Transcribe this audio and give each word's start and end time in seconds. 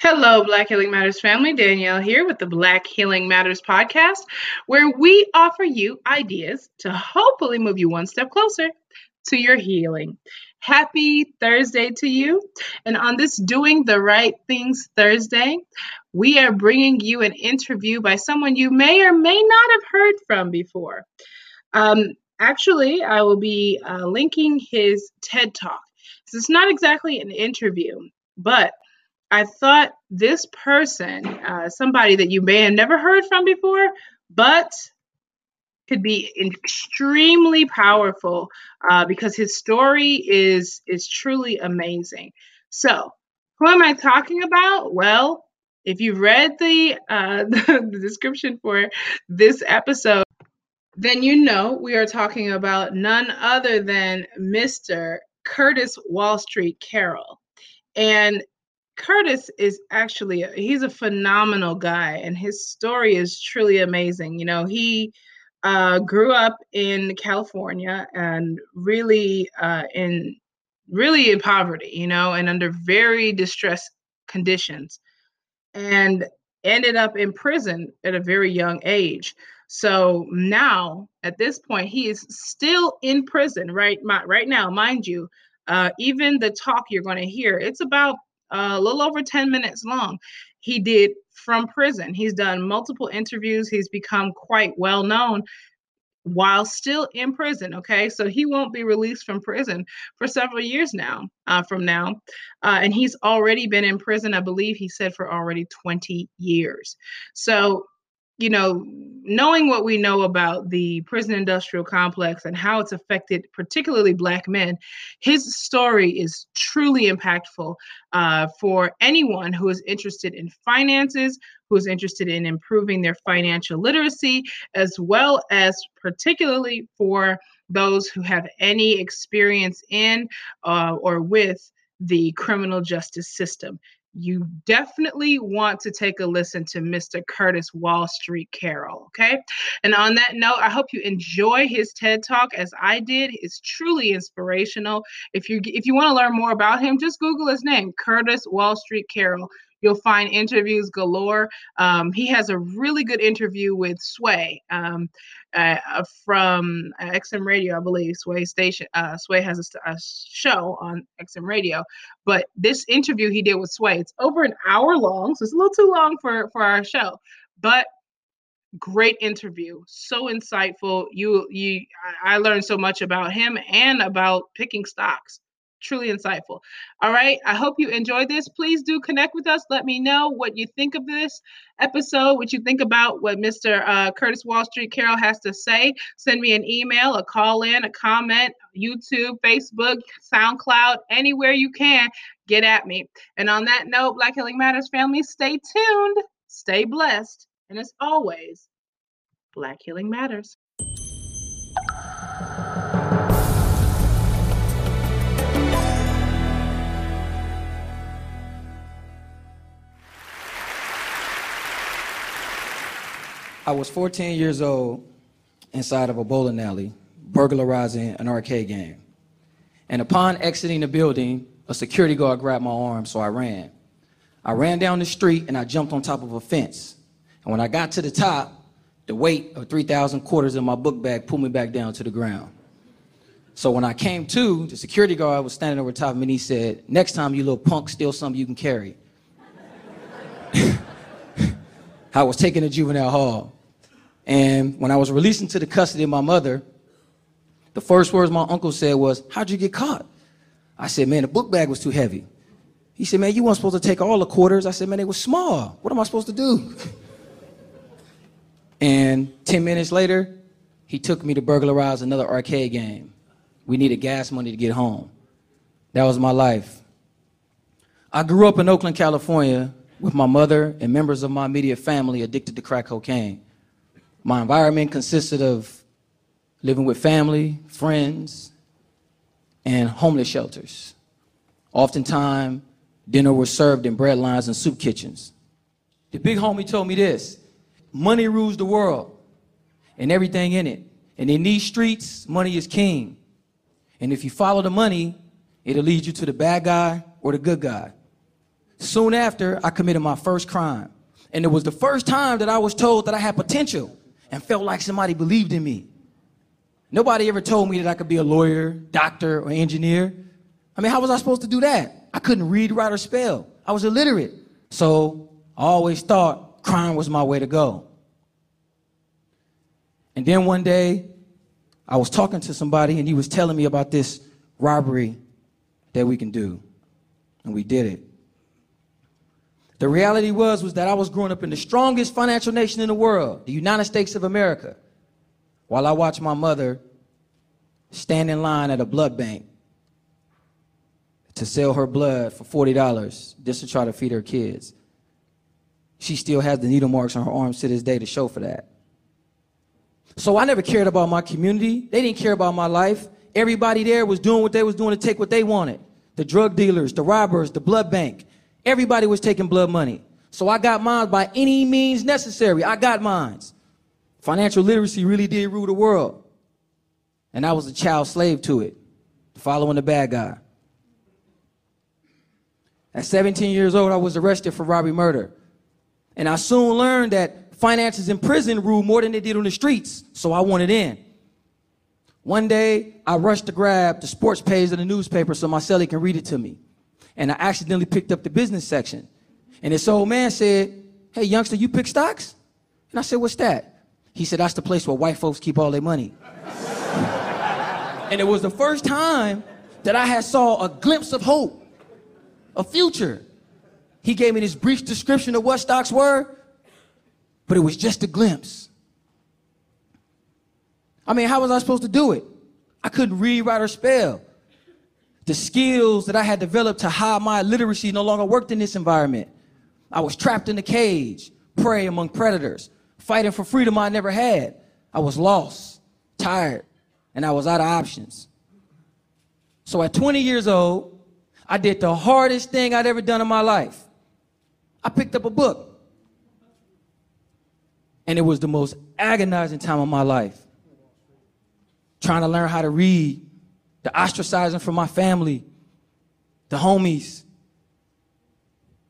Hello, 0.00 0.42
Black 0.42 0.68
Healing 0.68 0.90
Matters 0.90 1.20
family. 1.20 1.54
Danielle 1.54 2.00
here 2.00 2.26
with 2.26 2.38
the 2.38 2.46
Black 2.46 2.86
Healing 2.86 3.28
Matters 3.28 3.62
podcast, 3.62 4.18
where 4.66 4.90
we 4.90 5.30
offer 5.32 5.62
you 5.62 6.00
ideas 6.04 6.68
to 6.80 6.90
hopefully 6.90 7.58
move 7.58 7.78
you 7.78 7.88
one 7.88 8.06
step 8.06 8.30
closer 8.30 8.68
to 9.28 9.36
your 9.36 9.56
healing. 9.56 10.18
Happy 10.58 11.32
Thursday 11.40 11.90
to 11.98 12.08
you. 12.08 12.42
And 12.84 12.96
on 12.96 13.16
this 13.16 13.36
Doing 13.36 13.84
the 13.84 14.00
Right 14.00 14.34
Things 14.48 14.88
Thursday, 14.96 15.58
we 16.12 16.40
are 16.40 16.52
bringing 16.52 16.98
you 16.98 17.22
an 17.22 17.32
interview 17.32 18.00
by 18.00 18.16
someone 18.16 18.56
you 18.56 18.70
may 18.70 19.02
or 19.02 19.12
may 19.12 19.40
not 19.40 19.70
have 19.72 19.90
heard 19.90 20.14
from 20.26 20.50
before. 20.50 21.04
Um, 21.72 22.14
actually, 22.40 23.02
I 23.02 23.22
will 23.22 23.38
be 23.38 23.80
uh, 23.86 24.06
linking 24.06 24.58
his 24.58 25.10
TED 25.22 25.54
Talk. 25.54 25.82
So 26.26 26.38
it's 26.38 26.50
not 26.50 26.68
exactly 26.68 27.20
an 27.20 27.30
interview, 27.30 28.00
but 28.36 28.72
I 29.34 29.46
thought 29.46 29.90
this 30.10 30.46
person, 30.46 31.26
uh, 31.26 31.68
somebody 31.68 32.14
that 32.14 32.30
you 32.30 32.40
may 32.40 32.62
have 32.62 32.72
never 32.72 32.96
heard 32.96 33.24
from 33.24 33.44
before, 33.44 33.88
but 34.30 34.70
could 35.88 36.04
be 36.04 36.32
extremely 36.40 37.66
powerful 37.66 38.48
uh, 38.88 39.06
because 39.06 39.34
his 39.34 39.56
story 39.56 40.14
is 40.14 40.82
is 40.86 41.08
truly 41.08 41.58
amazing. 41.58 42.30
So, 42.70 43.10
who 43.58 43.68
am 43.68 43.82
I 43.82 43.94
talking 43.94 44.44
about? 44.44 44.94
Well, 44.94 45.44
if 45.84 46.00
you've 46.00 46.20
read 46.20 46.52
the 46.60 46.96
uh, 47.08 47.44
the 47.48 47.98
description 48.00 48.60
for 48.62 48.88
this 49.28 49.64
episode, 49.66 50.22
then 50.94 51.24
you 51.24 51.42
know 51.42 51.72
we 51.82 51.96
are 51.96 52.06
talking 52.06 52.52
about 52.52 52.94
none 52.94 53.32
other 53.32 53.82
than 53.82 54.26
Mr. 54.38 55.18
Curtis 55.44 55.98
Wall 56.08 56.38
Street 56.38 56.78
Carroll. 56.78 57.40
And 57.96 58.44
Curtis 58.96 59.50
is 59.58 59.80
actually 59.90 60.44
he's 60.54 60.82
a 60.82 60.90
phenomenal 60.90 61.74
guy 61.74 62.18
and 62.18 62.36
his 62.36 62.68
story 62.68 63.16
is 63.16 63.40
truly 63.40 63.78
amazing. 63.78 64.38
You 64.38 64.44
know, 64.44 64.64
he 64.64 65.12
uh, 65.62 65.98
grew 66.00 66.32
up 66.32 66.56
in 66.72 67.16
California 67.16 68.06
and 68.14 68.60
really 68.74 69.48
uh, 69.60 69.84
in 69.94 70.36
really 70.90 71.30
in 71.30 71.40
poverty, 71.40 71.90
you 71.92 72.06
know, 72.06 72.34
and 72.34 72.48
under 72.48 72.70
very 72.70 73.32
distressed 73.32 73.90
conditions, 74.28 75.00
and 75.72 76.26
ended 76.62 76.96
up 76.96 77.16
in 77.16 77.32
prison 77.32 77.92
at 78.04 78.14
a 78.14 78.20
very 78.20 78.50
young 78.50 78.80
age. 78.84 79.34
So 79.66 80.26
now, 80.30 81.08
at 81.22 81.38
this 81.38 81.58
point, 81.58 81.88
he 81.88 82.08
is 82.08 82.26
still 82.28 82.98
in 83.02 83.24
prison, 83.24 83.70
right? 83.70 83.98
my, 84.02 84.22
Right 84.24 84.48
now, 84.48 84.70
mind 84.70 85.06
you. 85.06 85.28
Uh, 85.66 85.90
even 85.98 86.38
the 86.38 86.50
talk 86.50 86.84
you're 86.90 87.02
going 87.02 87.16
to 87.16 87.26
hear, 87.26 87.58
it's 87.58 87.80
about 87.80 88.16
a 88.54 88.80
little 88.80 89.02
over 89.02 89.22
10 89.22 89.50
minutes 89.50 89.84
long. 89.84 90.18
He 90.60 90.78
did 90.78 91.12
from 91.34 91.66
prison. 91.66 92.14
He's 92.14 92.32
done 92.32 92.62
multiple 92.62 93.10
interviews. 93.12 93.68
He's 93.68 93.88
become 93.88 94.32
quite 94.32 94.72
well 94.78 95.02
known 95.02 95.42
while 96.22 96.64
still 96.64 97.06
in 97.12 97.34
prison. 97.34 97.74
Okay, 97.74 98.08
so 98.08 98.26
he 98.26 98.46
won't 98.46 98.72
be 98.72 98.82
released 98.82 99.24
from 99.24 99.40
prison 99.40 99.84
for 100.16 100.26
several 100.26 100.60
years 100.60 100.94
now. 100.94 101.28
Uh, 101.46 101.62
from 101.62 101.84
now, 101.84 102.14
uh, 102.62 102.78
and 102.82 102.94
he's 102.94 103.14
already 103.22 103.66
been 103.66 103.84
in 103.84 103.98
prison. 103.98 104.32
I 104.32 104.40
believe 104.40 104.76
he 104.76 104.88
said 104.88 105.14
for 105.14 105.30
already 105.30 105.66
20 105.82 106.28
years. 106.38 106.96
So 107.34 107.84
you 108.38 108.50
know, 108.50 108.84
knowing 109.24 109.68
what 109.68 109.84
we 109.84 109.96
know 109.96 110.22
about 110.22 110.68
the 110.68 111.00
prison 111.02 111.34
industrial 111.34 111.84
complex 111.84 112.44
and 112.44 112.56
how 112.56 112.78
it's 112.78 112.92
affected 112.92 113.46
particularly 113.52 114.12
Black 114.12 114.46
men, 114.46 114.76
his 115.20 115.56
story 115.56 116.10
is 116.10 116.46
truly 116.54 117.04
impactful 117.04 117.74
uh, 118.12 118.46
for 118.60 118.92
anyone 119.00 119.52
who 119.52 119.68
is 119.70 119.82
interested 119.86 120.34
in 120.34 120.50
finances, 120.64 121.38
who 121.70 121.76
is 121.76 121.86
interested 121.86 122.28
in 122.28 122.44
improving 122.44 123.00
their 123.00 123.14
financial 123.14 123.80
literacy, 123.80 124.42
as 124.74 124.96
well 124.98 125.42
as 125.50 125.80
particularly 126.00 126.86
for 126.98 127.38
those 127.70 128.08
who 128.08 128.20
have 128.20 128.46
any 128.60 129.00
experience 129.00 129.82
in 129.88 130.28
uh, 130.64 130.96
or 131.00 131.20
with 131.22 131.70
the 132.00 132.32
criminal 132.32 132.82
justice 132.82 133.34
system 133.34 133.78
you 134.14 134.46
definitely 134.64 135.38
want 135.38 135.80
to 135.80 135.90
take 135.90 136.20
a 136.20 136.26
listen 136.26 136.64
to 136.66 136.80
Mr. 136.80 137.22
Curtis 137.26 137.74
Wall 137.74 138.06
Street 138.08 138.50
Carroll. 138.52 139.06
Okay. 139.06 139.38
And 139.82 139.94
on 139.94 140.14
that 140.14 140.32
note, 140.34 140.58
I 140.60 140.70
hope 140.70 140.86
you 140.92 141.00
enjoy 141.00 141.66
his 141.68 141.92
TED 141.92 142.22
Talk 142.22 142.54
as 142.54 142.72
I 142.80 143.00
did. 143.00 143.30
It's 143.34 143.60
truly 143.60 144.12
inspirational. 144.12 145.02
If 145.32 145.48
you 145.48 145.60
if 145.64 145.86
you 145.86 145.94
want 145.94 146.08
to 146.08 146.14
learn 146.14 146.36
more 146.36 146.52
about 146.52 146.80
him, 146.80 146.98
just 146.98 147.20
Google 147.20 147.48
his 147.48 147.64
name, 147.64 147.92
Curtis 147.98 148.46
Wall 148.46 148.76
Street 148.76 149.06
Carroll. 149.12 149.48
You'll 149.84 149.96
find 149.96 150.30
interviews 150.30 150.88
galore. 150.88 151.50
Um, 151.76 152.10
he 152.10 152.26
has 152.28 152.48
a 152.48 152.58
really 152.58 153.04
good 153.04 153.20
interview 153.20 153.76
with 153.76 153.98
Sway 154.00 154.62
um, 154.70 155.10
uh, 155.52 155.76
from 156.24 156.90
uh, 156.98 157.10
XM 157.10 157.44
Radio, 157.44 157.76
I 157.76 157.80
believe. 157.80 158.16
Sway 158.16 158.46
Station. 158.46 158.86
Uh, 158.94 159.18
Sway 159.18 159.42
has 159.42 159.58
a, 159.58 159.90
a, 159.90 159.94
show 160.00 160.78
on 160.80 161.06
XM 161.20 161.46
Radio, 161.46 161.84
but 162.24 162.46
this 162.56 162.86
interview 162.88 163.28
he 163.28 163.42
did 163.42 163.56
with 163.56 163.70
Sway, 163.70 163.98
it's 163.98 164.14
over 164.18 164.42
an 164.42 164.54
hour 164.66 164.96
long, 164.96 165.34
so 165.34 165.42
it's 165.42 165.52
a 165.52 165.56
little 165.56 165.74
too 165.74 165.92
long 165.94 166.16
for 166.22 166.48
for 166.50 166.62
our 166.62 166.82
show, 166.82 167.20
but 167.60 167.86
great 168.78 169.16
interview 169.20 169.80
so 169.86 170.24
insightful 170.24 171.06
you 171.12 171.46
you 171.48 171.80
i 172.24 172.38
learned 172.38 172.64
so 172.64 172.76
much 172.76 173.02
about 173.02 173.32
him 173.32 173.56
and 173.70 174.02
about 174.02 174.52
picking 174.56 174.84
stocks 174.84 175.38
truly 175.84 176.08
insightful. 176.08 176.60
All 177.00 177.12
right. 177.12 177.38
I 177.46 177.54
hope 177.54 177.74
you 177.78 177.88
enjoyed 177.88 178.28
this. 178.28 178.48
Please 178.48 178.82
do 178.82 178.98
connect 179.00 179.34
with 179.34 179.46
us. 179.46 179.64
Let 179.70 179.84
me 179.84 180.00
know 180.00 180.30
what 180.30 180.56
you 180.56 180.66
think 180.74 180.94
of 180.94 181.06
this 181.06 181.40
episode, 181.78 182.34
what 182.34 182.52
you 182.52 182.60
think 182.60 182.80
about 182.80 183.22
what 183.22 183.38
Mr. 183.38 183.82
Uh, 183.86 184.10
Curtis 184.12 184.44
Wall 184.44 184.64
Street 184.64 184.90
Carroll 184.90 185.16
has 185.16 185.38
to 185.40 185.52
say. 185.52 185.94
Send 186.16 186.40
me 186.40 186.54
an 186.54 186.64
email, 186.68 187.14
a 187.14 187.24
call 187.24 187.62
in, 187.62 187.84
a 187.84 187.90
comment, 187.90 188.52
YouTube, 188.76 189.38
Facebook, 189.44 189.98
SoundCloud, 190.32 190.96
anywhere 191.10 191.52
you 191.52 191.70
can. 191.70 192.08
Get 192.48 192.64
at 192.64 192.86
me. 192.86 193.08
And 193.36 193.48
on 193.48 193.64
that 193.66 193.84
note, 193.86 194.14
Black 194.14 194.34
Healing 194.34 194.58
Matters 194.58 194.88
family, 194.90 195.22
stay 195.22 195.52
tuned, 195.52 196.16
stay 196.48 196.84
blessed, 196.84 197.46
and 197.70 197.78
as 197.78 197.92
always, 198.00 198.68
Black 199.54 199.78
Healing 199.82 200.10
Matters. 200.10 200.56
I 213.66 213.72
was 213.72 213.88
14 213.88 214.38
years 214.38 214.60
old 214.60 215.06
inside 215.72 216.10
of 216.10 216.18
a 216.18 216.24
bowling 216.24 216.60
alley, 216.60 216.92
burglarizing 217.18 218.10
an 218.18 218.28
arcade 218.28 218.68
game. 218.68 219.00
And 219.88 220.02
upon 220.02 220.36
exiting 220.42 220.80
the 220.80 220.88
building, 220.88 221.46
a 221.68 221.72
security 221.72 222.14
guard 222.14 222.40
grabbed 222.40 222.62
my 222.62 222.70
arm, 222.70 223.06
so 223.06 223.20
I 223.20 223.28
ran. 223.28 223.70
I 224.44 224.52
ran 224.52 224.78
down 224.78 224.98
the 224.98 225.06
street 225.06 225.46
and 225.48 225.56
I 225.56 225.64
jumped 225.64 225.94
on 225.94 226.02
top 226.02 226.22
of 226.22 226.34
a 226.34 226.40
fence. 226.40 226.96
And 227.44 227.52
when 227.52 227.60
I 227.60 227.68
got 227.68 227.92
to 227.92 228.02
the 228.02 228.10
top, 228.10 228.52
the 229.06 229.14
weight 229.14 229.52
of 229.56 229.70
3,000 229.70 230.20
quarters 230.20 230.56
in 230.56 230.64
my 230.64 230.74
book 230.74 231.00
bag 231.00 231.26
pulled 231.26 231.40
me 231.40 231.48
back 231.48 231.72
down 231.72 231.94
to 231.94 232.04
the 232.04 232.10
ground. 232.10 232.50
So 233.54 233.70
when 233.70 233.84
I 233.84 233.94
came 233.94 234.26
to, 234.26 234.66
the 234.66 234.76
security 234.76 235.14
guard 235.14 235.42
was 235.42 235.54
standing 235.54 235.78
over 235.78 235.90
top 235.90 236.10
of 236.10 236.16
me 236.16 236.24
and 236.24 236.30
he 236.30 236.38
said, 236.38 236.82
Next 236.88 237.12
time, 237.12 237.34
you 237.34 237.44
little 237.44 237.56
punk, 237.56 237.88
steal 237.88 238.12
something 238.12 238.38
you 238.38 238.44
can 238.44 238.54
carry. 238.54 238.96
I 242.14 242.22
was 242.22 242.36
taken 242.36 242.62
to 242.62 242.68
juvenile 242.68 243.10
hall. 243.10 243.52
And 244.26 244.78
when 244.78 244.90
I 244.90 244.96
was 244.96 245.10
released 245.10 245.42
into 245.42 245.58
the 245.58 245.66
custody 245.66 246.04
of 246.04 246.10
my 246.10 246.20
mother, 246.20 246.62
the 247.74 247.80
first 247.80 248.12
words 248.12 248.30
my 248.30 248.46
uncle 248.48 248.72
said 248.72 248.94
was, 248.94 249.22
How'd 249.30 249.50
you 249.50 249.56
get 249.56 249.72
caught? 249.72 250.06
I 250.78 250.86
said, 250.86 251.08
Man, 251.08 251.22
the 251.22 251.28
book 251.28 251.50
bag 251.50 251.68
was 251.68 251.80
too 251.80 251.90
heavy. 251.90 252.24
He 252.94 253.04
said, 253.04 253.20
Man, 253.20 253.34
you 253.34 253.42
weren't 253.42 253.56
supposed 253.56 253.80
to 253.80 253.86
take 253.86 254.00
all 254.00 254.18
the 254.18 254.26
quarters. 254.26 254.64
I 254.64 254.70
said, 254.70 254.88
Man, 254.88 254.98
they 254.98 255.04
were 255.04 255.12
small. 255.12 255.78
What 255.82 255.92
am 255.92 255.98
I 255.98 256.04
supposed 256.04 256.28
to 256.28 256.32
do? 256.32 256.74
and 258.80 259.32
10 259.44 259.64
minutes 259.64 259.90
later, 259.92 260.38
he 260.86 260.98
took 260.98 261.24
me 261.24 261.34
to 261.34 261.42
burglarize 261.42 262.02
another 262.02 262.28
arcade 262.28 262.72
game. 262.72 263.12
We 263.66 263.76
needed 263.76 263.96
gas 263.96 264.30
money 264.30 264.52
to 264.52 264.56
get 264.56 264.72
home. 264.72 265.10
That 265.92 266.04
was 266.04 266.18
my 266.18 266.30
life. 266.30 266.80
I 268.12 268.22
grew 268.22 268.46
up 268.46 268.58
in 268.60 268.68
Oakland, 268.68 268.94
California, 268.94 269.74
with 270.00 270.14
my 270.14 270.26
mother 270.26 270.74
and 270.80 270.92
members 270.92 271.22
of 271.22 271.30
my 271.30 271.46
immediate 271.46 271.78
family 271.78 272.22
addicted 272.22 272.56
to 272.56 272.62
crack 272.62 272.86
cocaine. 272.86 273.42
My 274.22 274.42
environment 274.42 274.90
consisted 274.92 275.42
of 275.42 275.82
living 276.62 276.84
with 276.84 276.98
family, 276.98 277.60
friends, 277.68 278.52
and 279.64 279.88
homeless 279.88 280.28
shelters. 280.28 280.94
Oftentimes, 281.72 282.62
dinner 283.08 283.32
was 283.32 283.52
served 283.52 283.86
in 283.86 283.94
bread 283.94 284.18
lines 284.18 284.46
and 284.46 284.56
soup 284.56 284.78
kitchens. 284.78 285.32
The 286.10 286.18
big 286.18 286.38
homie 286.38 286.66
told 286.66 286.86
me 286.86 286.94
this 286.94 287.38
money 287.92 288.28
rules 288.28 288.56
the 288.56 288.64
world 288.64 289.16
and 289.98 290.10
everything 290.10 290.52
in 290.52 290.66
it. 290.66 290.82
And 291.16 291.30
in 291.30 291.42
these 291.42 291.62
streets, 291.62 292.28
money 292.28 292.56
is 292.56 292.66
king. 292.66 293.16
And 294.00 294.12
if 294.12 294.24
you 294.24 294.30
follow 294.30 294.62
the 294.62 294.70
money, 294.70 295.16
it'll 295.64 295.84
lead 295.84 296.04
you 296.06 296.12
to 296.12 296.26
the 296.26 296.32
bad 296.32 296.64
guy 296.64 297.04
or 297.20 297.32
the 297.32 297.38
good 297.38 297.60
guy. 297.60 297.92
Soon 298.84 299.14
after, 299.14 299.58
I 299.64 299.70
committed 299.70 300.02
my 300.02 300.14
first 300.14 300.48
crime. 300.48 300.90
And 301.32 301.44
it 301.44 301.48
was 301.48 301.64
the 301.64 301.72
first 301.72 302.06
time 302.06 302.38
that 302.38 302.48
I 302.48 302.58
was 302.58 302.74
told 302.74 303.06
that 303.06 303.14
I 303.14 303.18
had 303.18 303.34
potential 303.34 303.96
and 304.30 304.42
felt 304.42 304.62
like 304.62 304.82
somebody 304.82 305.14
believed 305.14 305.52
in 305.52 305.64
me. 305.64 305.86
Nobody 306.90 307.28
ever 307.28 307.40
told 307.40 307.70
me 307.70 307.80
that 307.80 307.90
I 307.90 307.94
could 307.94 308.08
be 308.08 308.16
a 308.16 308.22
lawyer, 308.22 308.70
doctor, 308.70 309.40
or 309.40 309.50
engineer. 309.50 310.14
I 310.76 310.80
mean, 310.80 310.92
how 310.92 311.00
was 311.00 311.10
I 311.10 311.16
supposed 311.16 311.42
to 311.42 311.48
do 311.48 311.60
that? 311.60 312.08
I 312.12 312.20
couldn't 312.20 312.48
read, 312.48 312.70
write, 312.70 312.92
or 312.92 312.98
spell. 312.98 313.48
I 313.66 313.72
was 313.72 313.84
illiterate. 313.84 314.32
So 314.70 315.30
I 315.56 315.64
always 315.64 316.02
thought 316.02 316.62
crime 316.62 316.94
was 316.94 317.10
my 317.10 317.22
way 317.22 317.38
to 317.38 317.46
go. 317.46 317.88
And 320.14 320.24
then 320.24 320.44
one 320.44 320.62
day, 320.62 321.06
I 321.88 321.96
was 321.96 322.10
talking 322.10 322.40
to 322.40 322.54
somebody 322.54 322.98
and 322.98 323.08
he 323.08 323.14
was 323.14 323.28
telling 323.28 323.56
me 323.56 323.64
about 323.64 323.90
this 323.90 324.20
robbery 324.58 325.16
that 325.94 326.06
we 326.06 326.16
can 326.16 326.30
do. 326.30 326.62
And 327.44 327.52
we 327.52 327.64
did 327.64 327.86
it. 327.86 328.00
The 329.78 329.88
reality 329.88 330.30
was 330.30 330.62
was 330.62 330.74
that 330.74 330.88
I 330.88 330.94
was 330.94 331.08
growing 331.08 331.32
up 331.32 331.42
in 331.42 331.50
the 331.50 331.56
strongest 331.56 332.14
financial 332.14 332.52
nation 332.52 332.80
in 332.80 332.88
the 332.88 332.94
world, 332.94 333.46
the 333.46 333.52
United 333.52 333.84
States 333.84 334.14
of 334.14 334.24
America, 334.24 334.76
while 335.66 335.86
I 335.86 335.92
watched 335.92 336.20
my 336.20 336.34
mother 336.34 336.80
stand 337.90 338.30
in 338.30 338.42
line 338.42 338.70
at 338.70 338.80
a 338.80 338.86
blood 338.86 339.16
bank 339.16 339.46
to 341.34 341.46
sell 341.46 341.72
her 341.74 341.86
blood 341.86 342.32
for 342.32 342.44
$40 342.44 343.34
just 343.42 343.60
to 343.60 343.66
try 343.66 343.84
to 343.84 343.92
feed 343.92 344.12
her 344.12 344.22
kids. 344.22 344.72
She 345.98 346.16
still 346.16 346.40
has 346.40 346.60
the 346.60 346.68
needle 346.68 346.88
marks 346.88 347.16
on 347.16 347.24
her 347.24 347.32
arms 347.32 347.60
to 347.60 347.68
this 347.68 347.82
day 347.82 347.98
to 347.98 348.06
show 348.06 348.28
for 348.28 348.40
that. 348.40 348.68
So 350.16 350.36
I 350.36 350.44
never 350.44 350.62
cared 350.62 350.86
about 350.86 351.08
my 351.08 351.22
community. 351.22 351.88
They 351.90 352.02
didn't 352.02 352.18
care 352.18 352.32
about 352.32 352.54
my 352.54 352.66
life. 352.66 353.08
Everybody 353.34 353.82
there 353.82 354.06
was 354.06 354.20
doing 354.20 354.42
what 354.42 354.52
they 354.52 354.62
was 354.62 354.76
doing 354.76 354.96
to 354.96 354.96
take 354.96 355.18
what 355.18 355.30
they 355.30 355.42
wanted. 355.42 355.80
The 356.16 356.24
drug 356.24 356.54
dealers, 356.54 356.92
the 356.92 357.02
robbers, 357.02 357.50
the 357.50 357.60
blood 357.60 357.90
bank. 357.90 358.26
Everybody 358.64 359.06
was 359.06 359.20
taking 359.20 359.46
blood 359.46 359.70
money. 359.70 360.02
So 360.30 360.48
I 360.48 360.58
got 360.58 360.82
mine 360.82 361.08
by 361.10 361.30
any 361.34 361.64
means 361.64 362.02
necessary. 362.02 362.64
I 362.64 362.76
got 362.76 363.02
mines. 363.02 363.54
Financial 364.20 364.64
literacy 364.64 365.04
really 365.04 365.26
did 365.26 365.46
rule 365.48 365.66
the 365.66 365.72
world. 365.72 366.24
And 367.32 367.44
I 367.44 367.52
was 367.52 367.66
a 367.66 367.74
child 367.74 368.08
slave 368.08 368.42
to 368.42 368.60
it, 368.60 368.76
following 369.36 369.76
the 369.76 369.82
bad 369.82 370.10
guy. 370.10 370.38
At 372.94 373.04
17 373.04 373.50
years 373.50 373.74
old, 373.74 373.92
I 373.92 373.96
was 373.96 374.16
arrested 374.16 374.54
for 374.54 374.62
robbery 374.62 374.92
murder. 374.92 375.32
And 376.16 376.28
I 376.28 376.36
soon 376.36 376.70
learned 376.74 377.12
that 377.12 377.54
finances 377.56 378.08
in 378.08 378.18
prison 378.18 378.62
rule 378.62 378.82
more 378.82 379.02
than 379.02 379.12
they 379.12 379.20
did 379.20 379.36
on 379.36 379.44
the 379.44 379.50
streets, 379.50 380.04
so 380.12 380.32
I 380.32 380.40
wanted 380.40 380.70
in. 380.70 380.98
One 382.22 382.48
day, 382.48 382.96
I 383.06 383.16
rushed 383.16 383.46
to 383.46 383.52
grab 383.52 384.00
the 384.00 384.06
sports 384.06 384.40
page 384.40 384.72
of 384.72 384.78
the 384.78 384.84
newspaper 384.84 385.34
so 385.34 385.46
my 385.48 385.58
cellie 385.58 385.88
can 385.88 386.00
read 386.00 386.16
it 386.16 386.24
to 386.26 386.38
me. 386.38 386.56
And 387.16 387.30
I 387.30 387.36
accidentally 387.38 387.86
picked 387.86 388.12
up 388.12 388.22
the 388.22 388.30
business 388.30 388.66
section. 388.66 389.08
And 389.62 389.72
this 389.72 389.86
old 389.88 390.08
man 390.08 390.30
said, 390.30 390.82
Hey, 391.12 391.24
youngster, 391.24 391.56
you 391.56 391.68
pick 391.68 391.86
stocks? 391.86 392.34
And 392.90 392.98
I 392.98 393.02
said, 393.02 393.16
What's 393.16 393.36
that? 393.36 393.84
He 394.12 394.24
said, 394.24 394.40
That's 394.40 394.54
the 394.54 394.62
place 394.62 394.86
where 394.86 394.96
white 394.96 395.18
folks 395.18 395.40
keep 395.40 395.58
all 395.58 395.70
their 395.70 395.80
money. 395.80 396.14
and 398.10 398.20
it 398.20 398.26
was 398.26 398.42
the 398.42 398.50
first 398.50 398.84
time 398.84 399.44
that 399.84 399.96
I 399.96 400.06
had 400.06 400.24
saw 400.24 400.64
a 400.64 400.68
glimpse 400.68 401.12
of 401.12 401.22
hope, 401.22 401.64
a 402.56 402.64
future. 402.64 403.24
He 404.02 404.14
gave 404.14 404.34
me 404.34 404.40
this 404.40 404.54
brief 404.54 404.84
description 404.84 405.34
of 405.34 405.44
what 405.44 405.58
stocks 405.58 405.90
were, 405.90 406.36
but 407.46 407.56
it 407.56 407.60
was 407.60 407.76
just 407.76 408.02
a 408.02 408.06
glimpse. 408.06 408.68
I 411.06 411.12
mean, 411.12 411.28
how 411.28 411.40
was 411.40 411.50
I 411.50 411.58
supposed 411.58 411.82
to 411.82 411.88
do 411.88 412.12
it? 412.12 412.24
I 412.82 412.88
couldn't 412.88 413.18
read, 413.18 413.42
write, 413.42 413.60
or 413.60 413.68
spell. 413.68 414.20
The 415.26 415.34
skills 415.34 416.06
that 416.06 416.16
I 416.16 416.22
had 416.22 416.38
developed 416.38 416.80
to 416.80 416.88
hide 416.88 417.22
my 417.22 417.40
illiteracy 417.40 417.92
no 417.92 418.02
longer 418.02 418.24
worked 418.24 418.50
in 418.50 418.58
this 418.58 418.76
environment. 418.76 419.28
I 419.90 420.00
was 420.00 420.16
trapped 420.16 420.48
in 420.48 420.58
a 420.58 420.62
cage, 420.62 421.30
prey 421.56 421.86
among 421.86 422.10
predators, 422.10 422.70
fighting 422.98 423.32
for 423.32 423.44
freedom 423.44 423.78
I 423.78 423.88
never 423.88 424.10
had. 424.10 424.56
I 424.92 425.00
was 425.00 425.16
lost, 425.16 425.80
tired, 426.18 426.66
and 427.14 427.24
I 427.24 427.30
was 427.30 427.46
out 427.46 427.60
of 427.60 427.66
options. 427.66 428.28
So 429.64 429.82
at 429.82 429.94
20 429.94 430.20
years 430.20 430.46
old, 430.46 431.00
I 431.46 431.58
did 431.58 431.80
the 431.80 431.94
hardest 431.94 432.50
thing 432.50 432.74
I'd 432.74 432.86
ever 432.86 433.00
done 433.00 433.20
in 433.20 433.26
my 433.26 433.40
life. 433.40 433.80
I 434.82 434.90
picked 434.90 435.14
up 435.14 435.24
a 435.24 435.30
book. 435.30 435.80
And 438.06 438.18
it 438.18 438.22
was 438.22 438.40
the 438.40 438.48
most 438.48 438.76
agonizing 438.98 439.58
time 439.58 439.80
of 439.80 439.88
my 439.88 440.02
life. 440.02 440.38
Trying 442.02 442.20
to 442.20 442.28
learn 442.28 442.50
how 442.50 442.60
to 442.60 442.68
read, 442.68 443.23
the 443.84 443.90
ostracizing 443.90 444.60
from 444.60 444.74
my 444.74 444.88
family, 444.88 445.44
the 446.48 446.56
homies. 446.56 447.22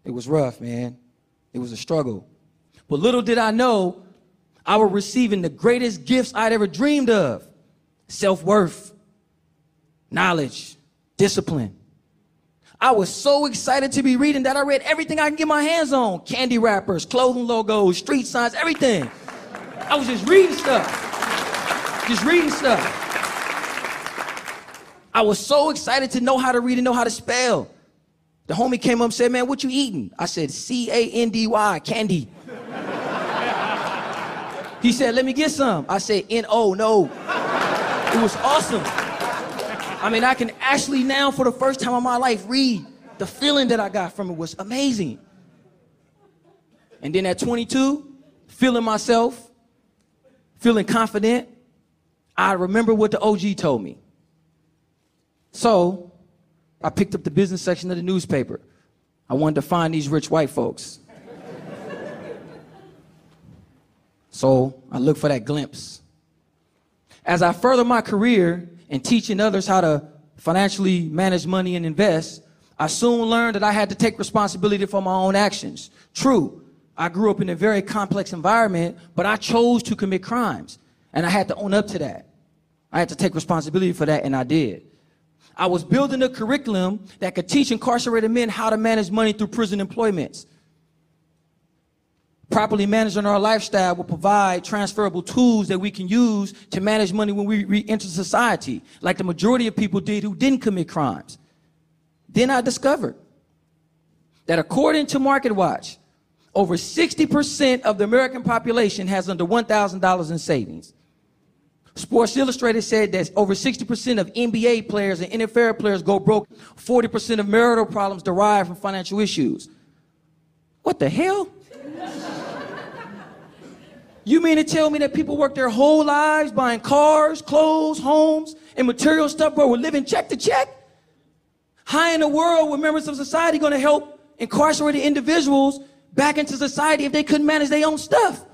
It 0.04 0.12
was 0.12 0.26
rough, 0.26 0.60
man. 0.60 0.96
It 1.52 1.58
was 1.58 1.72
a 1.72 1.76
struggle. 1.76 2.26
But 2.88 3.00
little 3.00 3.20
did 3.20 3.36
I 3.36 3.50
know, 3.50 4.02
I 4.64 4.76
was 4.76 4.90
receiving 4.92 5.42
the 5.42 5.48
greatest 5.50 6.04
gifts 6.04 6.32
I'd 6.34 6.52
ever 6.52 6.66
dreamed 6.66 7.10
of 7.10 7.46
self 8.08 8.42
worth, 8.44 8.94
knowledge, 10.10 10.76
discipline. 11.16 11.76
I 12.80 12.92
was 12.92 13.08
so 13.08 13.46
excited 13.46 13.92
to 13.92 14.02
be 14.02 14.16
reading 14.16 14.44
that 14.44 14.56
I 14.56 14.62
read 14.62 14.82
everything 14.82 15.18
I 15.18 15.28
can 15.28 15.36
get 15.36 15.48
my 15.48 15.62
hands 15.62 15.92
on 15.92 16.20
candy 16.20 16.58
wrappers, 16.58 17.04
clothing 17.04 17.46
logos, 17.46 17.98
street 17.98 18.26
signs, 18.26 18.54
everything. 18.54 19.10
I 19.88 19.96
was 19.96 20.06
just 20.06 20.28
reading 20.28 20.54
stuff. 20.54 22.06
Just 22.06 22.24
reading 22.24 22.50
stuff. 22.50 23.03
I 25.14 25.22
was 25.22 25.38
so 25.38 25.70
excited 25.70 26.10
to 26.12 26.20
know 26.20 26.38
how 26.38 26.50
to 26.50 26.60
read 26.60 26.76
and 26.76 26.84
know 26.84 26.92
how 26.92 27.04
to 27.04 27.10
spell. 27.10 27.70
The 28.46 28.54
homie 28.54 28.82
came 28.82 29.00
up 29.00 29.06
and 29.06 29.14
said, 29.14 29.30
Man, 29.30 29.46
what 29.46 29.62
you 29.62 29.70
eating? 29.72 30.10
I 30.18 30.26
said, 30.26 30.50
C 30.50 30.90
A 30.90 31.10
N 31.10 31.30
D 31.30 31.46
Y, 31.46 31.78
candy. 31.78 32.28
he 34.82 34.92
said, 34.92 35.14
Let 35.14 35.24
me 35.24 35.32
get 35.32 35.52
some. 35.52 35.86
I 35.88 35.98
said, 35.98 36.24
N 36.28 36.44
O, 36.48 36.74
no. 36.74 37.04
It 37.04 38.20
was 38.20 38.36
awesome. 38.36 38.82
I 38.84 40.10
mean, 40.10 40.24
I 40.24 40.34
can 40.34 40.50
actually 40.60 41.04
now, 41.04 41.30
for 41.30 41.44
the 41.44 41.52
first 41.52 41.80
time 41.80 41.94
in 41.94 42.02
my 42.02 42.16
life, 42.16 42.44
read. 42.48 42.84
The 43.16 43.26
feeling 43.26 43.68
that 43.68 43.78
I 43.78 43.88
got 43.88 44.12
from 44.12 44.28
it 44.28 44.36
was 44.36 44.56
amazing. 44.58 45.20
And 47.00 47.14
then 47.14 47.24
at 47.26 47.38
22, 47.38 48.12
feeling 48.48 48.82
myself, 48.82 49.50
feeling 50.56 50.84
confident, 50.84 51.48
I 52.36 52.52
remember 52.54 52.92
what 52.92 53.12
the 53.12 53.20
OG 53.20 53.56
told 53.56 53.82
me. 53.82 53.98
So 55.54 56.10
I 56.82 56.90
picked 56.90 57.14
up 57.14 57.22
the 57.22 57.30
business 57.30 57.62
section 57.62 57.90
of 57.90 57.96
the 57.96 58.02
newspaper. 58.02 58.60
I 59.30 59.34
wanted 59.34 59.54
to 59.54 59.62
find 59.62 59.94
these 59.94 60.08
rich 60.08 60.28
white 60.28 60.50
folks. 60.50 60.98
so 64.30 64.82
I 64.90 64.98
looked 64.98 65.20
for 65.20 65.28
that 65.28 65.44
glimpse. 65.44 66.02
As 67.24 67.40
I 67.40 67.52
further 67.52 67.84
my 67.84 68.02
career, 68.02 68.68
in 68.90 69.00
teaching 69.00 69.40
others 69.40 69.66
how 69.66 69.80
to 69.80 70.08
financially 70.36 71.08
manage 71.08 71.46
money 71.46 71.76
and 71.76 71.86
invest, 71.86 72.42
I 72.76 72.88
soon 72.88 73.22
learned 73.22 73.54
that 73.54 73.62
I 73.62 73.70
had 73.70 73.88
to 73.90 73.94
take 73.94 74.18
responsibility 74.18 74.84
for 74.86 75.00
my 75.00 75.14
own 75.14 75.36
actions. 75.36 75.90
True, 76.12 76.64
I 76.98 77.08
grew 77.08 77.30
up 77.30 77.40
in 77.40 77.48
a 77.48 77.54
very 77.54 77.80
complex 77.80 78.32
environment, 78.32 78.98
but 79.14 79.24
I 79.24 79.36
chose 79.36 79.84
to 79.84 79.94
commit 79.94 80.24
crimes. 80.24 80.80
And 81.12 81.24
I 81.24 81.30
had 81.30 81.46
to 81.48 81.54
own 81.54 81.72
up 81.72 81.86
to 81.88 81.98
that. 82.00 82.26
I 82.92 82.98
had 82.98 83.08
to 83.10 83.16
take 83.16 83.36
responsibility 83.36 83.92
for 83.92 84.04
that, 84.04 84.24
and 84.24 84.34
I 84.34 84.42
did. 84.42 84.82
I 85.56 85.66
was 85.66 85.84
building 85.84 86.22
a 86.22 86.28
curriculum 86.28 87.04
that 87.20 87.34
could 87.34 87.48
teach 87.48 87.70
incarcerated 87.70 88.30
men 88.30 88.48
how 88.48 88.70
to 88.70 88.76
manage 88.76 89.10
money 89.10 89.32
through 89.32 89.48
prison 89.48 89.80
employments. 89.80 90.46
Properly 92.50 92.86
managing 92.86 93.26
our 93.26 93.38
lifestyle 93.38 93.96
will 93.96 94.04
provide 94.04 94.64
transferable 94.64 95.22
tools 95.22 95.68
that 95.68 95.78
we 95.78 95.90
can 95.90 96.08
use 96.08 96.52
to 96.70 96.80
manage 96.80 97.12
money 97.12 97.32
when 97.32 97.46
we 97.46 97.64
re-enter 97.64 98.06
society, 98.06 98.82
like 99.00 99.16
the 99.16 99.24
majority 99.24 99.66
of 99.66 99.76
people 99.76 100.00
did 100.00 100.22
who 100.22 100.34
didn't 100.34 100.60
commit 100.60 100.88
crimes. 100.88 101.38
Then 102.28 102.50
I 102.50 102.60
discovered 102.60 103.16
that 104.46 104.58
according 104.58 105.06
to 105.06 105.18
MarketWatch, 105.18 105.96
over 106.54 106.76
60% 106.76 107.82
of 107.82 107.98
the 107.98 108.04
American 108.04 108.42
population 108.42 109.08
has 109.08 109.28
under 109.28 109.44
$1,000 109.44 110.30
in 110.30 110.38
savings. 110.38 110.93
Sports 111.96 112.36
Illustrated 112.36 112.82
said 112.82 113.12
that 113.12 113.30
over 113.36 113.54
60% 113.54 114.20
of 114.20 114.32
NBA 114.32 114.88
players 114.88 115.20
and 115.20 115.30
NFL 115.32 115.78
players 115.78 116.02
go 116.02 116.18
broke. 116.18 116.48
40% 116.76 117.38
of 117.38 117.48
marital 117.48 117.86
problems 117.86 118.22
derive 118.22 118.66
from 118.66 118.76
financial 118.76 119.20
issues. 119.20 119.68
What 120.82 120.98
the 120.98 121.08
hell? 121.08 121.48
You 124.24 124.40
mean 124.40 124.56
to 124.56 124.64
tell 124.64 124.88
me 124.90 124.98
that 125.00 125.12
people 125.12 125.36
work 125.36 125.54
their 125.54 125.68
whole 125.68 126.04
lives 126.04 126.50
buying 126.50 126.80
cars, 126.80 127.42
clothes, 127.42 127.98
homes, 127.98 128.56
and 128.76 128.86
material 128.86 129.28
stuff, 129.28 129.54
but 129.54 129.68
we're 129.68 129.76
living 129.76 130.04
check 130.04 130.30
to 130.30 130.36
check? 130.36 130.68
How 131.84 132.12
in 132.12 132.20
the 132.20 132.28
world 132.28 132.70
were 132.70 132.78
members 132.78 133.06
of 133.06 133.16
society 133.16 133.58
going 133.58 133.72
to 133.72 133.78
help 133.78 134.20
incarcerated 134.38 135.02
individuals 135.02 135.78
back 136.14 136.38
into 136.38 136.56
society 136.56 137.04
if 137.04 137.12
they 137.12 137.22
couldn't 137.22 137.46
manage 137.46 137.68
their 137.68 137.86
own 137.86 137.98
stuff? 137.98 138.44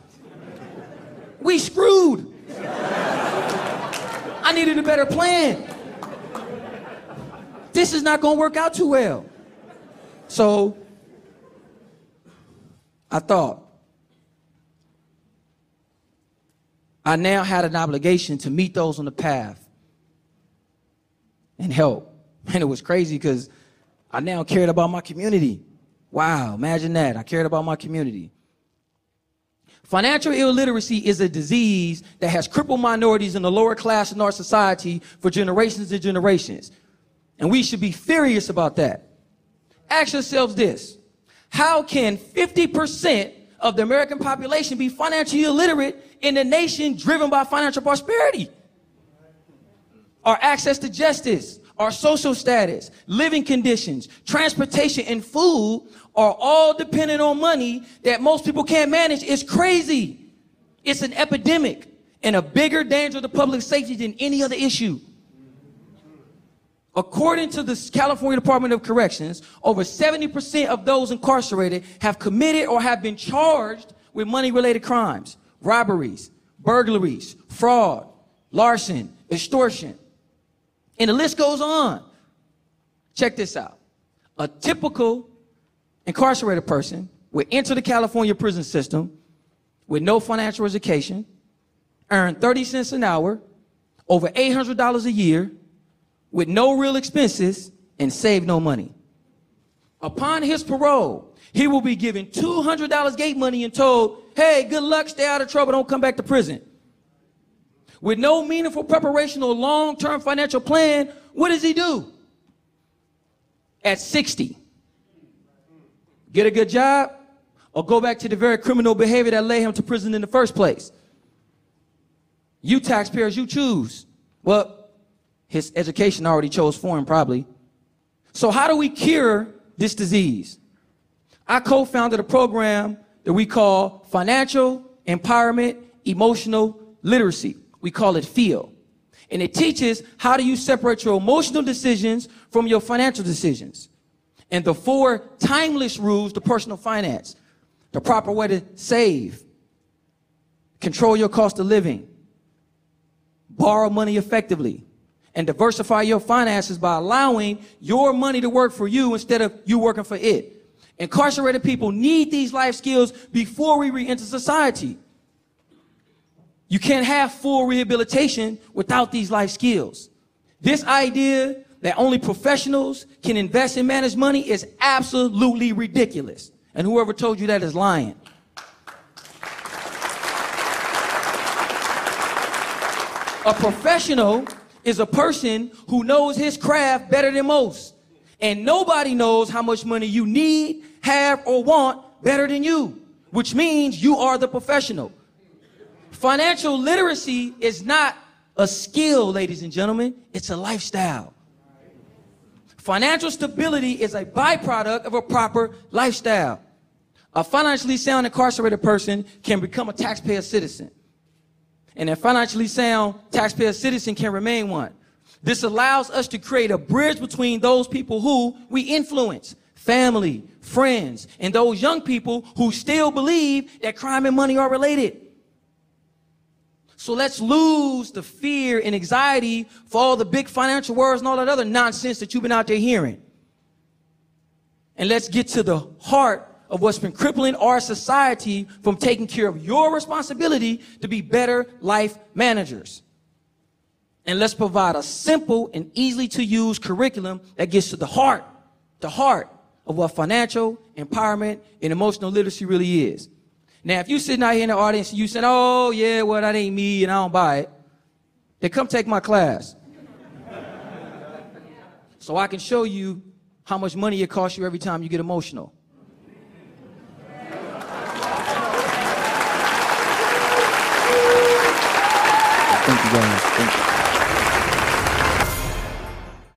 We 1.41 1.59
screwed. 1.59 2.35
I 4.51 4.53
needed 4.53 4.79
a 4.79 4.83
better 4.83 5.07
plan. 5.07 5.65
This 7.73 7.93
is 7.93 8.03
not 8.03 8.21
going 8.21 8.35
to 8.35 8.41
work 8.41 8.57
out 8.57 8.75
too 8.75 8.89
well. 8.89 9.25
So 10.27 10.77
I 13.09 13.21
thought 13.21 13.65
I 17.05 17.15
now 17.15 17.45
had 17.45 17.65
an 17.65 17.77
obligation 17.77 18.39
to 18.39 18.51
meet 18.51 18.75
those 18.75 18.99
on 18.99 19.05
the 19.05 19.13
path 19.13 19.65
and 21.57 21.73
help. 21.73 22.09
And 22.53 22.61
it 22.61 22.67
was 22.67 22.83
crazy 22.83 23.17
because 23.17 23.51
I 24.11 24.19
now 24.19 24.43
cared 24.43 24.69
about 24.69 24.91
my 24.91 25.01
community. 25.01 25.63
Wow, 26.11 26.55
imagine 26.55 26.95
that. 26.95 27.17
I 27.17 27.23
cared 27.23 27.47
about 27.47 27.65
my 27.65 27.77
community. 27.77 28.33
Financial 29.91 30.31
illiteracy 30.31 30.99
is 30.99 31.21
a 31.21 31.29
disease 31.29 32.05
that 32.21 32.29
has 32.29 32.47
crippled 32.47 32.79
minorities 32.79 33.35
in 33.35 33.43
the 33.43 33.51
lower 33.51 33.75
class 33.75 34.13
in 34.13 34.21
our 34.21 34.31
society 34.31 35.03
for 35.19 35.31
generations 35.31 35.91
and 35.91 36.01
generations. 36.01 36.71
And 37.41 37.51
we 37.51 37.65
should 37.65 37.81
be 37.81 37.91
furious 37.91 38.51
about 38.51 38.77
that. 38.77 39.09
Ask 39.89 40.13
yourselves 40.13 40.55
this. 40.55 40.97
How 41.49 41.83
can 41.83 42.19
50% 42.19 43.33
of 43.59 43.75
the 43.75 43.83
American 43.83 44.21
population 44.21 44.79
be 44.79 44.89
financially 44.89 45.43
illiterate 45.43 45.97
in 46.21 46.37
a 46.37 46.45
nation 46.45 46.97
driven 46.97 47.29
by 47.29 47.43
financial 47.43 47.83
prosperity? 47.83 48.49
Our 50.23 50.39
access 50.41 50.79
to 50.79 50.89
justice, 50.89 51.59
our 51.81 51.91
social 51.91 52.35
status, 52.35 52.91
living 53.07 53.43
conditions, 53.43 54.07
transportation, 54.27 55.03
and 55.07 55.25
food 55.25 55.89
are 56.15 56.37
all 56.39 56.75
dependent 56.77 57.23
on 57.23 57.41
money 57.41 57.85
that 58.05 58.21
most 58.21 58.45
people 58.45 58.63
can't 58.63 58.91
manage. 58.91 59.23
It's 59.23 59.43
crazy. 59.43 60.27
It's 60.85 61.01
an 61.01 61.15
epidemic 61.15 61.89
and 62.23 62.37
a 62.37 62.43
bigger 62.43 62.85
danger 62.85 63.19
to 63.23 63.29
public 63.31 63.63
safety 63.63 63.97
than 63.97 64.15
any 64.19 64.43
other 64.43 64.55
issue. 64.55 65.01
According 66.95 67.49
to 67.51 67.63
the 67.63 67.91
California 67.91 68.39
Department 68.39 68.75
of 68.75 68.83
Corrections, 68.83 69.41
over 69.63 69.83
70% 69.83 70.67
of 70.67 70.85
those 70.85 71.11
incarcerated 71.11 71.85
have 72.03 72.19
committed 72.19 72.67
or 72.67 72.83
have 72.83 73.01
been 73.01 73.17
charged 73.17 73.95
with 74.13 74.29
money 74.29 74.51
related 74.51 74.83
crimes, 74.83 75.39
robberies, 75.63 76.31
burglaries, 76.59 77.37
fraud, 77.49 78.07
larceny, 78.51 79.09
extortion. 79.31 79.97
And 81.01 81.09
the 81.09 81.15
list 81.15 81.39
goes 81.39 81.63
on. 81.63 82.05
Check 83.15 83.35
this 83.35 83.57
out. 83.57 83.79
A 84.39 84.47
typical 84.47 85.29
incarcerated 86.07 86.67
person 86.67 87.09
would 87.33 87.49
enter 87.51 87.75
the 87.75 87.83
California 87.83 88.35
prison 88.35 88.63
system 88.63 89.19
with 89.87 90.03
no 90.03 90.21
financial 90.21 90.67
education, 90.67 91.25
earn 92.11 92.35
30 92.35 92.65
cents 92.65 92.93
an 92.93 93.03
hour, 93.03 93.41
over 94.09 94.29
$800 94.29 95.05
a 95.07 95.11
year, 95.13 95.51
with 96.31 96.49
no 96.49 96.79
real 96.79 96.97
expenses 96.97 97.73
and 97.99 98.13
save 98.13 98.45
no 98.45 98.61
money. 98.61 98.95
Upon 100.03 100.43
his 100.43 100.63
parole, 100.63 101.35
he 101.53 101.67
will 101.67 101.81
be 101.81 101.97
given 101.97 102.27
$200 102.27 103.17
gate 103.17 103.37
money 103.37 103.65
and 103.65 103.73
told, 103.73 104.23
hey, 104.37 104.65
good 104.69 104.83
luck, 104.83 105.09
stay 105.09 105.27
out 105.27 105.41
of 105.41 105.49
trouble, 105.49 105.73
don't 105.73 105.89
come 105.89 106.01
back 106.01 106.17
to 106.19 106.23
prison. 106.23 106.61
With 108.01 108.19
no 108.19 108.45
meaningful 108.45 108.85
preparation 108.85 109.43
or 109.43 109.55
long 109.55 109.97
term 109.97 110.21
financial 110.21 110.61
plan, 110.61 111.13
what 111.33 111.51
does 111.51 111.63
he 111.63 111.73
do? 111.73 112.13
At 113.85 114.01
60, 114.01 114.57
get 116.33 116.47
a 116.47 116.51
good 116.51 116.69
job 116.69 117.13
or 117.73 117.85
go 117.85 118.01
back 118.01 118.19
to 118.21 118.29
the 118.29 118.37
very 118.37 118.59
criminal 118.59 118.95
behavior 118.95 119.31
that 119.33 119.45
led 119.45 119.63
him 119.63 119.73
to 119.75 119.83
prison 119.83 120.15
in 120.15 120.21
the 120.21 120.27
first 120.27 120.55
place. 120.55 120.93
You 122.61 122.81
taxpayers, 122.81 123.37
you 123.37 123.47
choose. 123.47 124.07
Well, 124.43 124.89
his 125.47 125.73
education 125.77 126.27
already 126.27 126.49
chose 126.49 126.77
for 126.77 126.99
him, 126.99 127.05
probably. 127.05 127.47
So, 128.33 128.51
how 128.51 128.69
do 128.69 128.77
we 128.77 128.89
cure 128.89 129.49
this 129.77 129.95
disease? 129.95 130.59
I 131.49 131.61
co 131.61 131.85
founded 131.85 132.21
a 132.21 132.25
program 132.25 132.99
that 133.25 133.33
we 133.33 133.47
call 133.47 134.07
Financial 134.11 134.85
Empowerment 135.07 135.83
Emotional 136.05 136.79
Literacy. 137.03 137.57
We 137.81 137.91
call 137.91 138.17
it 138.17 138.25
FEEL. 138.25 138.73
And 139.31 139.41
it 139.41 139.55
teaches 139.55 140.03
how 140.19 140.37
do 140.37 140.45
you 140.45 140.57
separate 140.57 141.05
your 141.05 141.17
emotional 141.17 141.63
decisions 141.63 142.29
from 142.51 142.67
your 142.67 142.81
financial 142.81 143.25
decisions. 143.25 143.89
And 144.51 144.65
the 144.65 144.75
four 144.75 145.31
timeless 145.39 145.99
rules 145.99 146.33
to 146.33 146.41
personal 146.41 146.77
finance. 146.77 147.37
The 147.93 148.01
proper 148.01 148.33
way 148.33 148.49
to 148.49 148.63
save. 148.75 149.43
Control 150.81 151.17
your 151.17 151.29
cost 151.29 151.59
of 151.59 151.67
living. 151.67 152.09
Borrow 153.49 153.91
money 153.91 154.17
effectively 154.17 154.85
and 155.35 155.47
diversify 155.47 156.03
your 156.03 156.21
finances 156.21 156.79
by 156.79 156.97
allowing 156.97 157.65
your 157.81 158.13
money 158.13 158.41
to 158.41 158.51
work 158.51 158.73
for 158.73 158.89
you 158.89 159.15
instead 159.15 159.43
of 159.43 159.53
you 159.65 159.79
working 159.79 160.05
for 160.05 160.17
it. 160.17 160.57
Incarcerated 160.99 161.63
people 161.63 161.93
need 161.93 162.31
these 162.31 162.53
life 162.53 162.75
skills 162.75 163.13
before 163.13 163.79
we 163.79 163.91
re-enter 163.91 164.25
society. 164.25 164.99
You 166.71 166.79
can't 166.79 167.05
have 167.05 167.33
full 167.33 167.67
rehabilitation 167.67 168.57
without 168.73 169.11
these 169.11 169.29
life 169.29 169.51
skills. 169.51 170.09
This 170.61 170.85
idea 170.85 171.65
that 171.81 171.99
only 171.99 172.19
professionals 172.19 173.07
can 173.25 173.37
invest 173.37 173.77
and 173.77 173.89
manage 173.89 174.15
money 174.15 174.49
is 174.49 174.67
absolutely 174.81 175.73
ridiculous. 175.73 176.53
And 176.77 176.87
whoever 176.87 177.13
told 177.13 177.41
you 177.41 177.49
that 177.49 177.65
is 177.65 177.75
lying. 177.75 178.15
A 183.45 183.55
professional 183.55 184.45
is 184.85 185.01
a 185.01 185.07
person 185.07 185.73
who 185.89 186.05
knows 186.05 186.37
his 186.37 186.57
craft 186.57 187.11
better 187.11 187.33
than 187.33 187.47
most. 187.47 187.95
And 188.41 188.65
nobody 188.65 189.17
knows 189.17 189.51
how 189.51 189.63
much 189.63 189.85
money 189.85 190.07
you 190.07 190.25
need, 190.25 190.85
have, 191.01 191.43
or 191.47 191.65
want 191.65 192.23
better 192.23 192.47
than 192.47 192.63
you, 192.63 193.03
which 193.31 193.57
means 193.57 194.01
you 194.01 194.19
are 194.19 194.39
the 194.39 194.47
professional. 194.47 195.11
Financial 196.21 196.79
literacy 196.79 197.55
is 197.61 197.83
not 197.83 198.15
a 198.59 198.69
skill, 198.69 199.33
ladies 199.33 199.63
and 199.63 199.73
gentlemen, 199.73 200.15
it's 200.35 200.51
a 200.51 200.57
lifestyle. 200.57 201.33
Financial 202.77 203.31
stability 203.31 203.93
is 203.93 204.15
a 204.15 204.27
byproduct 204.27 205.07
of 205.07 205.15
a 205.15 205.23
proper 205.23 205.75
lifestyle. 205.91 206.61
A 207.33 207.43
financially 207.43 207.97
sound 207.97 208.27
incarcerated 208.27 208.83
person 208.83 209.25
can 209.43 209.61
become 209.61 209.89
a 209.89 209.95
taxpayer 209.95 210.43
citizen 210.43 210.91
and 211.97 212.11
a 212.11 212.17
financially 212.17 212.67
sound 212.67 213.15
taxpayer 213.31 213.73
citizen 213.73 214.15
can 214.15 214.31
remain 214.31 214.69
one. 214.69 214.93
This 215.43 215.63
allows 215.63 216.11
us 216.11 216.29
to 216.29 216.39
create 216.39 216.71
a 216.71 216.77
bridge 216.77 217.19
between 217.19 217.61
those 217.61 217.89
people 217.89 218.21
who 218.21 218.59
we 218.69 218.83
influence, 218.83 219.57
family, 219.75 220.45
friends, 220.61 221.29
and 221.39 221.55
those 221.55 221.81
young 221.81 222.03
people 222.03 222.45
who 222.59 222.73
still 222.73 223.11
believe 223.11 223.81
that 223.81 223.97
crime 223.97 224.27
and 224.27 224.37
money 224.37 224.59
are 224.59 224.69
related. 224.69 225.30
So 227.01 227.15
let's 227.15 227.41
lose 227.41 228.11
the 228.13 228.23
fear 228.23 228.79
and 228.85 228.95
anxiety 228.95 229.67
for 229.87 230.03
all 230.03 230.17
the 230.17 230.27
big 230.27 230.49
financial 230.49 230.95
words 230.95 231.23
and 231.23 231.29
all 231.29 231.39
that 231.39 231.49
other 231.49 231.65
nonsense 231.65 232.19
that 232.19 232.35
you've 232.35 232.43
been 232.43 232.53
out 232.53 232.67
there 232.67 232.77
hearing. 232.77 233.23
And 234.97 235.09
let's 235.09 235.27
get 235.27 235.49
to 235.49 235.63
the 235.63 235.79
heart 235.99 236.47
of 236.69 236.83
what's 236.83 236.99
been 236.99 237.13
crippling 237.13 237.55
our 237.55 237.81
society 237.81 238.69
from 238.83 238.99
taking 238.99 239.27
care 239.27 239.49
of 239.49 239.65
your 239.65 239.95
responsibility 239.95 240.83
to 241.01 241.09
be 241.09 241.23
better 241.23 241.65
life 241.81 242.19
managers. 242.35 243.01
And 244.27 244.39
let's 244.39 244.53
provide 244.53 244.95
a 244.95 245.03
simple 245.03 245.71
and 245.73 245.91
easily 245.95 246.29
to 246.29 246.45
use 246.45 246.79
curriculum 246.79 247.41
that 247.57 247.71
gets 247.71 247.89
to 247.91 247.97
the 247.97 248.05
heart, 248.05 248.45
the 248.99 249.09
heart 249.09 249.49
of 249.87 249.97
what 249.97 250.09
financial 250.09 250.77
empowerment 250.99 251.61
and 251.81 251.95
emotional 251.95 252.31
literacy 252.31 252.67
really 252.67 253.07
is. 253.07 253.31
Now, 253.83 254.01
if 254.01 254.09
you're 254.09 254.19
sitting 254.19 254.43
out 254.43 254.55
here 254.55 254.65
in 254.65 254.69
the 254.69 254.77
audience 254.77 255.11
and 255.11 255.19
you 255.19 255.27
said, 255.27 255.43
oh, 255.47 255.91
yeah, 255.91 256.23
well, 256.23 256.41
that 256.41 256.55
ain't 256.55 256.75
me 256.75 257.03
and 257.03 257.11
I 257.11 257.15
don't 257.15 257.33
buy 257.33 257.59
it, 257.61 257.71
then 258.61 258.71
come 258.71 258.87
take 258.87 259.07
my 259.07 259.21
class. 259.21 259.75
so 262.19 262.37
I 262.37 262.47
can 262.47 262.59
show 262.59 262.85
you 262.85 263.23
how 263.65 263.79
much 263.79 263.97
money 263.97 264.21
it 264.21 264.29
costs 264.29 264.59
you 264.59 264.67
every 264.67 264.79
time 264.79 265.03
you 265.03 265.09
get 265.09 265.21
emotional. 265.21 265.73
Thank 272.83 273.05
you 273.05 273.11
guys. 273.13 273.41
Thank 273.41 273.95
you. 273.95 274.00